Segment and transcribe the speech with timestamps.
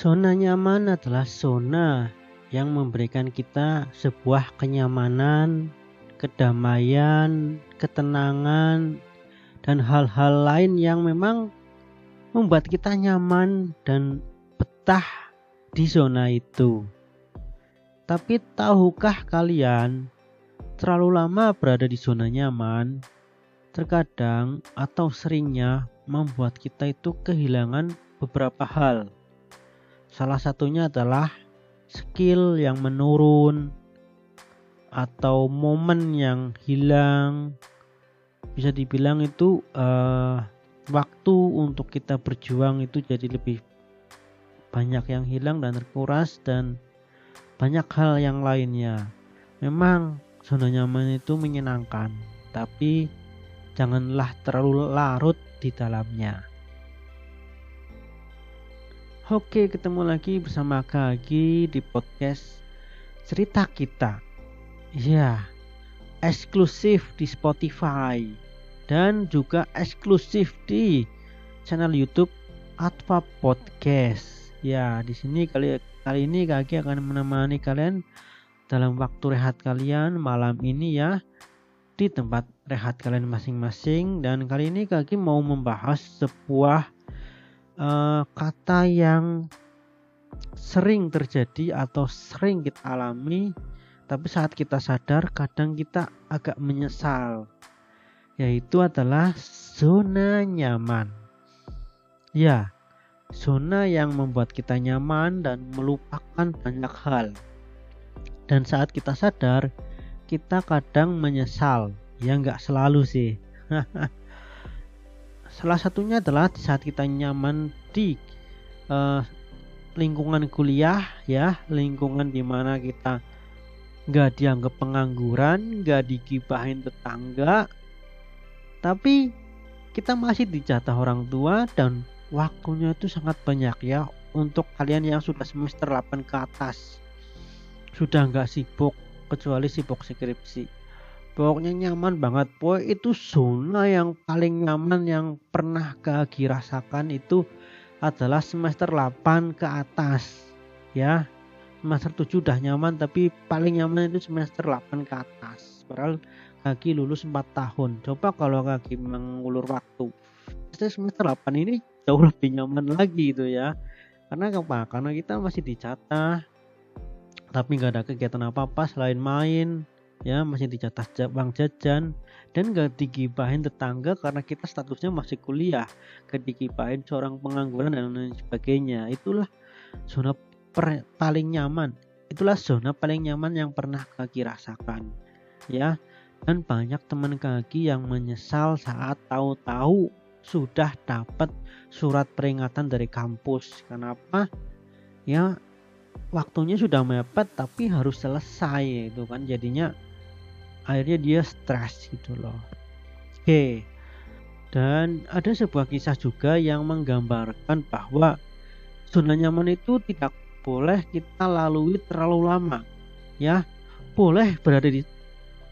[0.00, 2.08] Zona nyaman adalah zona
[2.48, 5.68] yang memberikan kita sebuah kenyamanan,
[6.16, 8.96] kedamaian, ketenangan,
[9.60, 11.52] dan hal-hal lain yang memang
[12.32, 14.24] membuat kita nyaman dan
[14.56, 15.04] betah
[15.76, 16.80] di zona itu.
[18.08, 20.08] Tapi tahukah kalian,
[20.80, 23.04] terlalu lama berada di zona nyaman
[23.76, 29.19] terkadang atau seringnya membuat kita itu kehilangan beberapa hal.
[30.10, 31.30] Salah satunya adalah
[31.86, 33.70] skill yang menurun
[34.90, 37.54] atau momen yang hilang.
[38.58, 40.42] Bisa dibilang itu uh,
[40.90, 43.62] waktu untuk kita berjuang itu jadi lebih
[44.74, 46.74] banyak yang hilang dan terkuras dan
[47.54, 49.06] banyak hal yang lainnya.
[49.62, 52.10] Memang zona nyaman itu menyenangkan
[52.50, 53.06] tapi
[53.78, 56.49] janganlah terlalu larut di dalamnya
[59.30, 62.58] Oke, ketemu lagi bersama Kagi di podcast
[63.30, 64.18] cerita kita.
[64.90, 65.46] Ya,
[66.18, 68.26] eksklusif di Spotify
[68.90, 71.06] dan juga eksklusif di
[71.62, 72.26] channel YouTube
[72.82, 74.50] Atva Podcast.
[74.66, 78.02] Ya, di sini kali kali ini Kagi akan menemani kalian
[78.66, 81.22] dalam waktu rehat kalian malam ini ya
[81.94, 86.90] di tempat rehat kalian masing-masing dan kali ini Kagi mau membahas sebuah
[87.80, 89.48] uh, kata yang
[90.54, 93.50] sering terjadi atau sering kita alami
[94.06, 97.48] tapi saat kita sadar kadang kita agak menyesal
[98.40, 99.36] yaitu adalah
[99.76, 101.12] zona nyaman.
[102.32, 102.72] Ya
[103.30, 107.36] zona yang membuat kita nyaman dan melupakan banyak hal.
[108.50, 109.70] Dan saat kita sadar
[110.26, 111.94] kita kadang menyesal.
[112.18, 113.30] Ya nggak selalu sih
[115.50, 118.14] Salah satunya adalah saat kita nyaman di
[118.86, 119.22] uh,
[119.98, 123.18] lingkungan kuliah ya, lingkungan di mana kita
[124.06, 127.66] nggak dianggap pengangguran, nggak digibahin tetangga,
[128.80, 129.34] tapi
[129.90, 135.42] kita masih dijatah orang tua dan waktunya itu sangat banyak ya untuk kalian yang sudah
[135.42, 137.02] semester 8 ke atas.
[137.92, 138.94] Sudah nggak sibuk
[139.26, 140.79] kecuali sibuk skripsi
[141.40, 142.52] pokoknya nyaman banget.
[142.60, 147.48] Boy itu zona yang paling nyaman yang pernah Kagi rasakan itu
[148.04, 150.52] adalah semester 8 ke atas
[150.92, 151.24] ya.
[151.80, 155.88] Semester 7 udah nyaman tapi paling nyaman itu semester 8 ke atas.
[155.88, 156.20] Padahal
[156.60, 158.04] Kagi lulus 4 tahun.
[158.04, 160.12] Coba kalau Kagi mengulur waktu.
[160.76, 163.72] Semester 8 ini jauh lebih nyaman lagi itu ya.
[164.28, 166.44] Karena apa karena kita masih dicatat
[167.50, 169.82] tapi nggak ada kegiatan apa-apa selain main
[170.26, 172.14] ya masih dicatat bang jajan.
[172.50, 175.86] Dan gak digibahin tetangga karena kita statusnya masih kuliah.
[176.26, 179.06] Gak digibahin seorang pengangguran dan lain sebagainya.
[179.06, 179.46] Itulah
[180.10, 180.34] zona
[181.14, 181.94] paling nyaman.
[182.26, 185.14] Itulah zona paling nyaman yang pernah kaki rasakan.
[185.70, 185.94] Ya
[186.48, 190.08] dan banyak teman kaki yang menyesal saat tahu-tahu
[190.40, 191.52] sudah dapat
[191.92, 193.84] surat peringatan dari kampus.
[193.84, 194.48] Kenapa?
[195.28, 195.60] Ya
[196.32, 199.44] waktunya sudah mepet tapi harus selesai itu kan.
[199.44, 199.92] Jadinya
[200.86, 202.56] akhirnya dia stres gitu loh.
[203.40, 203.84] Oke.
[204.70, 208.38] Dan ada sebuah kisah juga yang menggambarkan bahwa
[209.10, 210.30] zona nyaman itu tidak
[210.62, 212.80] boleh kita lalui terlalu lama
[213.42, 213.66] ya.
[214.14, 215.02] Boleh berada di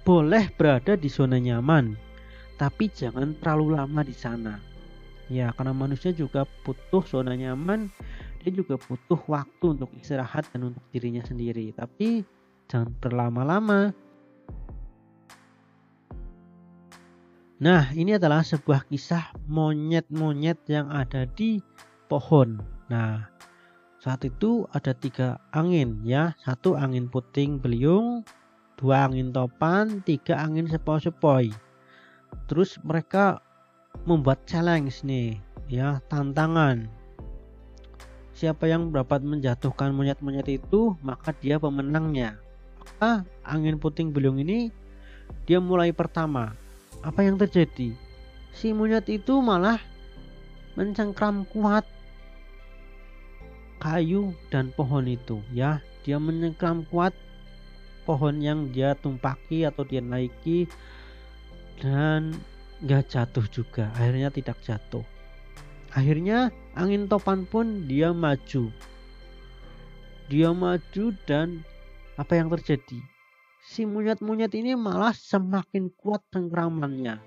[0.02, 1.94] boleh berada di zona nyaman
[2.58, 4.58] tapi jangan terlalu lama di sana.
[5.30, 7.92] Ya karena manusia juga butuh zona nyaman
[8.42, 11.70] dia juga butuh waktu untuk istirahat dan untuk dirinya sendiri.
[11.76, 12.26] Tapi
[12.66, 13.94] jangan terlama-lama
[17.58, 21.58] Nah, ini adalah sebuah kisah monyet-monyet yang ada di
[22.06, 22.62] pohon.
[22.86, 23.26] Nah,
[23.98, 28.22] saat itu ada tiga angin ya, satu angin puting beliung,
[28.78, 31.50] dua angin topan, tiga angin sepoi-sepoi.
[32.46, 33.42] Terus mereka
[34.06, 36.86] membuat challenge nih, ya tantangan.
[38.38, 42.38] Siapa yang dapat menjatuhkan monyet-monyet itu, maka dia pemenangnya.
[42.78, 44.70] Maka angin puting beliung ini
[45.42, 46.54] dia mulai pertama
[47.02, 47.94] apa yang terjadi?
[48.50, 49.78] Si monyet itu malah
[50.74, 51.86] mencengkram kuat
[53.78, 55.78] kayu dan pohon itu ya.
[56.02, 57.14] Dia mencengkram kuat
[58.08, 60.66] pohon yang dia tumpaki atau dia naiki
[61.78, 62.34] dan
[62.82, 63.90] nggak jatuh juga.
[63.94, 65.04] Akhirnya tidak jatuh.
[65.92, 68.70] Akhirnya angin topan pun dia maju.
[70.28, 71.64] Dia maju dan
[72.20, 73.17] apa yang terjadi?
[73.68, 77.20] Si monyet-monyet ini malah semakin kuat cengkramannya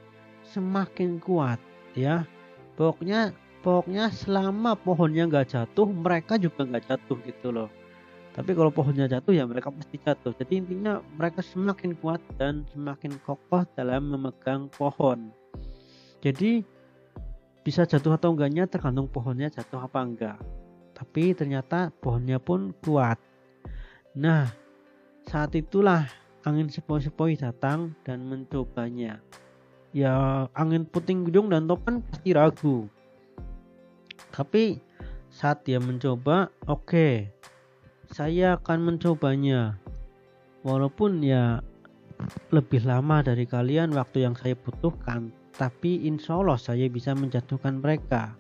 [0.52, 1.58] semakin kuat
[1.96, 2.28] ya.
[2.76, 7.70] Pokoknya pokoknya selama pohonnya nggak jatuh mereka juga nggak jatuh gitu loh.
[8.32, 10.32] Tapi kalau pohonnya jatuh ya mereka pasti jatuh.
[10.36, 15.32] Jadi intinya mereka semakin kuat dan semakin kokoh dalam memegang pohon.
[16.24, 16.64] Jadi
[17.62, 20.40] bisa jatuh atau enggaknya tergantung pohonnya jatuh apa enggak.
[20.96, 23.20] Tapi ternyata pohonnya pun kuat.
[24.16, 24.48] Nah
[25.28, 26.08] saat itulah
[26.48, 29.22] angin sepoi-sepoi datang dan mencobanya
[29.92, 32.90] ya angin puting beliung dan topan pasti ragu
[34.32, 34.80] tapi
[35.32, 37.16] saat dia mencoba, oke, okay,
[38.12, 39.80] saya akan mencobanya.
[40.62, 41.60] Walaupun ya
[42.54, 48.38] lebih lama dari kalian waktu yang saya butuhkan, tapi insya Allah saya bisa menjatuhkan mereka.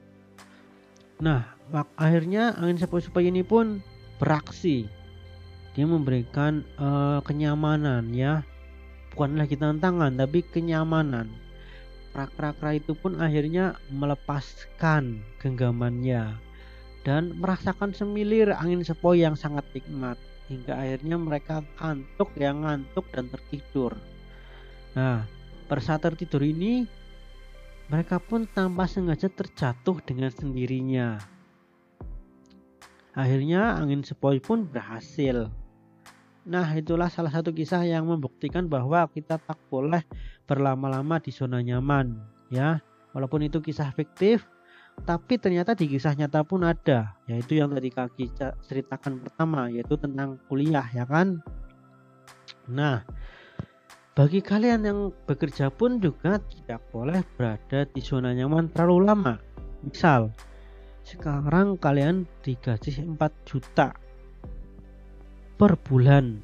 [1.24, 1.44] Nah,
[1.98, 3.82] akhirnya angin sepoi-sepoi ini pun
[4.22, 4.86] beraksi.
[5.72, 8.44] Dia memberikan uh, kenyamanan ya,
[9.16, 11.32] bukan lagi tantangan tapi kenyamanan
[12.12, 16.36] Rakra-rakra itu pun akhirnya melepaskan genggamannya
[17.08, 20.20] dan merasakan semilir angin sepoi yang sangat nikmat
[20.52, 23.96] hingga akhirnya mereka kantuk yang ngantuk dan tertidur.
[24.92, 25.24] Nah,
[25.72, 26.84] pada saat tertidur ini
[27.88, 31.16] mereka pun tanpa sengaja terjatuh dengan sendirinya.
[33.16, 35.48] Akhirnya angin sepoi pun berhasil
[36.42, 40.02] Nah, itulah salah satu kisah yang membuktikan bahwa kita tak boleh
[40.50, 42.18] berlama-lama di zona nyaman,
[42.50, 42.82] ya.
[43.14, 44.50] Walaupun itu kisah fiktif,
[45.06, 48.34] tapi ternyata di kisah nyata pun ada, yaitu yang tadi kaki
[48.66, 51.46] ceritakan pertama, yaitu tentang kuliah, ya kan?
[52.66, 53.06] Nah,
[54.18, 55.00] bagi kalian yang
[55.30, 59.38] bekerja pun juga tidak boleh berada di zona nyaman terlalu lama.
[59.86, 60.34] Misal,
[61.06, 63.94] sekarang kalian digaji 4 juta
[65.62, 66.42] per bulan.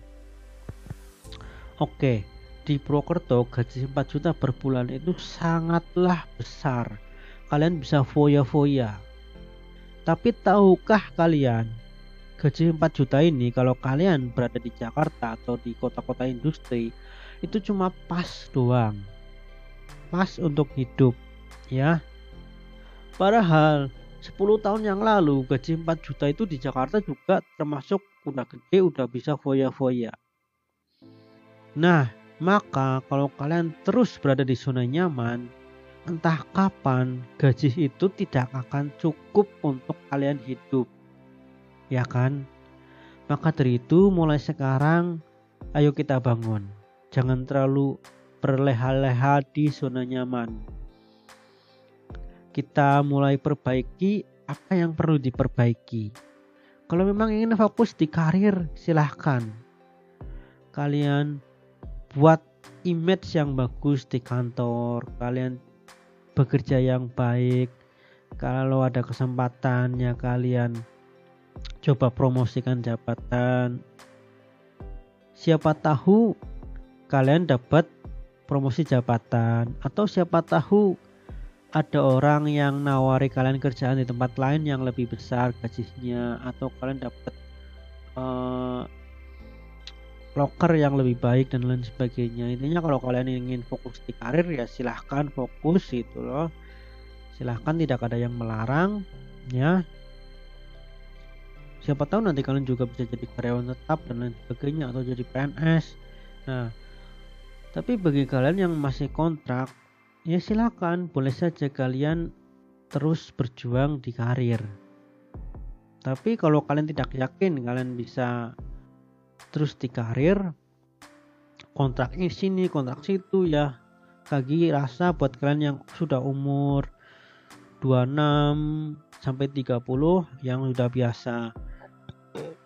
[1.81, 2.21] Oke,
[2.69, 7.01] di Purwokerto gaji 4 juta per bulan itu sangatlah besar.
[7.49, 8.93] Kalian bisa foya-foya.
[10.05, 11.65] Tapi tahukah kalian
[12.37, 16.93] gaji 4 juta ini kalau kalian berada di Jakarta atau di kota-kota industri
[17.41, 19.01] itu cuma pas doang.
[20.13, 21.17] Pas untuk hidup,
[21.73, 22.05] ya.
[23.17, 23.89] Padahal
[24.21, 24.33] 10
[24.65, 29.37] tahun yang lalu gaji 4 juta itu di Jakarta juga termasuk udah gede udah bisa
[29.37, 30.11] foya-foya.
[31.77, 32.09] Nah,
[32.41, 35.45] maka kalau kalian terus berada di zona nyaman,
[36.09, 40.89] entah kapan gaji itu tidak akan cukup untuk kalian hidup.
[41.93, 42.43] Ya kan?
[43.29, 45.21] Maka dari itu mulai sekarang
[45.77, 46.65] ayo kita bangun.
[47.13, 47.99] Jangan terlalu
[48.39, 50.76] berleha-leha di zona nyaman.
[52.57, 56.27] Kita mulai perbaiki apa yang perlu diperbaiki
[56.87, 59.43] kalau memang ingin fokus di karir, silahkan.
[60.71, 61.43] Kalian
[62.15, 62.39] buat
[62.87, 65.59] image yang bagus di kantor, kalian
[66.31, 67.67] bekerja yang baik.
[68.39, 70.79] Kalau ada kesempatan ya kalian
[71.83, 73.83] coba promosikan jabatan.
[75.35, 76.39] Siapa tahu
[77.11, 77.83] kalian dapat
[78.47, 80.95] promosi jabatan atau siapa tahu
[81.77, 86.99] ada orang yang nawari kalian kerjaan di tempat lain yang lebih besar gajinya atau kalian
[87.05, 87.33] dapat
[88.17, 88.83] uh,
[90.33, 92.49] locker yang lebih baik dan lain sebagainya.
[92.53, 96.49] Intinya kalau kalian ingin fokus di karir ya silahkan fokus itu loh.
[97.37, 99.05] Silahkan tidak ada yang melarang
[99.53, 99.85] ya.
[101.85, 106.07] Siapa tahu nanti kalian juga bisa jadi karyawan tetap dan lain sebagainya atau jadi PNS
[106.47, 106.71] nah
[107.75, 109.69] tapi bagi kalian yang masih kontrak
[110.27, 111.07] ya silakan.
[111.07, 112.35] Boleh saja kalian
[112.91, 114.59] terus berjuang di karir.
[116.03, 118.51] Tapi kalau kalian tidak yakin kalian bisa
[119.49, 120.51] terus di karir
[121.71, 123.79] kontrak ini sini kontrak situ ya.
[124.27, 126.83] Bagi rasa buat kalian yang sudah umur
[127.79, 129.79] 26 sampai 30
[130.43, 131.55] yang sudah biasa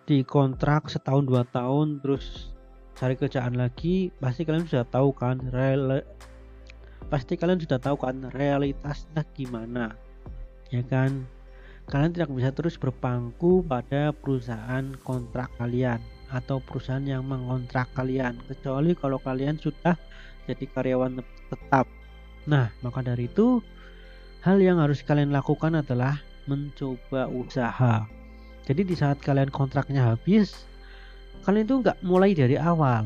[0.02, 2.50] di kontrak setahun dua tahun terus
[2.98, 5.38] cari kerjaan lagi pasti kalian sudah tahu kan
[7.12, 9.92] pasti kalian sudah tahu kan realitasnya gimana
[10.72, 11.28] ya kan?
[11.84, 16.00] Kalian tidak bisa terus berpangku pada perusahaan kontrak kalian
[16.32, 20.00] atau perusahaan yang mengontrak kalian kecuali kalau kalian sudah
[20.48, 21.20] jadi karyawan
[21.52, 21.84] tetap.
[22.48, 23.60] Nah maka dari itu
[24.40, 28.08] hal yang harus kalian lakukan adalah mencoba usaha.
[28.64, 30.64] Jadi di saat kalian kontraknya habis
[31.44, 33.04] kalian itu nggak mulai dari awal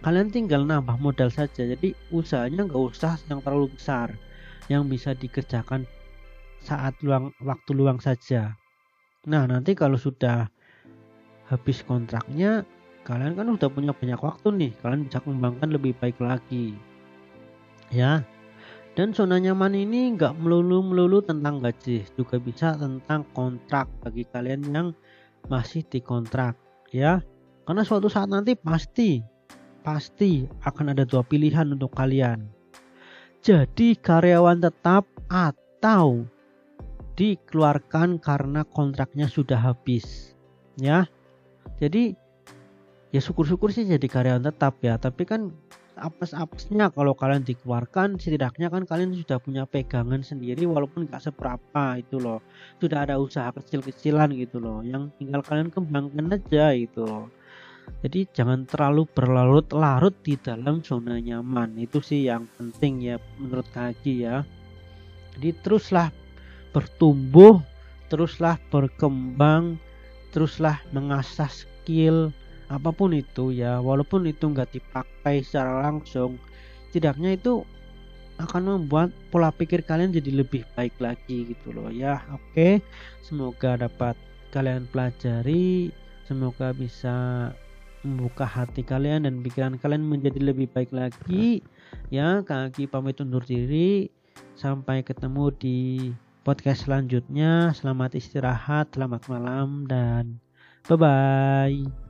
[0.00, 1.64] kalian tinggal nambah modal saja.
[1.64, 4.12] Jadi usahanya nggak usah yang terlalu besar.
[4.70, 5.84] Yang bisa dikerjakan
[6.60, 8.54] saat luang waktu luang saja.
[9.28, 10.48] Nah nanti kalau sudah
[11.50, 12.62] habis kontraknya
[13.02, 14.72] kalian kan udah punya banyak waktu nih.
[14.80, 16.76] Kalian bisa kembangkan lebih baik lagi.
[17.90, 18.24] Ya.
[18.98, 22.04] Dan zona nyaman ini nggak melulu-melulu tentang gaji.
[22.14, 24.88] Juga bisa tentang kontrak bagi kalian yang
[25.48, 26.56] masih di kontrak.
[26.94, 27.22] Ya.
[27.66, 29.39] Karena suatu saat nanti pasti
[29.80, 32.44] pasti akan ada dua pilihan untuk kalian.
[33.40, 36.28] Jadi karyawan tetap atau
[37.16, 40.36] dikeluarkan karena kontraknya sudah habis
[40.76, 41.08] ya.
[41.80, 42.12] Jadi
[43.12, 45.00] ya syukur-syukur sih jadi karyawan tetap ya.
[45.00, 45.56] Tapi kan
[46.00, 52.20] apes-apesnya kalau kalian dikeluarkan setidaknya kan kalian sudah punya pegangan sendiri walaupun nggak seberapa itu
[52.20, 52.44] loh.
[52.76, 57.32] Sudah ada usaha kecil-kecilan gitu loh yang tinggal kalian kembangkan aja itu loh
[58.00, 61.76] jadi jangan terlalu berlarut-larut di dalam zona nyaman.
[61.76, 64.46] Itu sih yang penting ya menurut Kaki ya.
[65.36, 66.08] Jadi teruslah
[66.72, 67.60] bertumbuh
[68.10, 69.78] teruslah berkembang
[70.34, 72.32] teruslah mengasah skill
[72.72, 73.84] apa pun itu ya.
[73.84, 76.40] Walaupun itu nggak dipakai secara langsung
[76.96, 77.62] tidaknya itu
[78.40, 82.24] akan membuat pola pikir kalian jadi lebih baik lagi gitu loh ya.
[82.32, 82.80] Oke
[83.20, 84.16] semoga dapat
[84.56, 85.92] kalian pelajari.
[86.30, 87.50] Semoga bisa
[88.02, 91.60] membuka hati kalian dan pikiran kalian menjadi lebih baik lagi
[92.08, 92.40] ya.
[92.44, 94.08] Kaki pamit undur diri.
[94.56, 95.78] Sampai ketemu di
[96.44, 97.72] podcast selanjutnya.
[97.76, 100.40] Selamat istirahat selamat malam dan
[100.88, 102.09] bye bye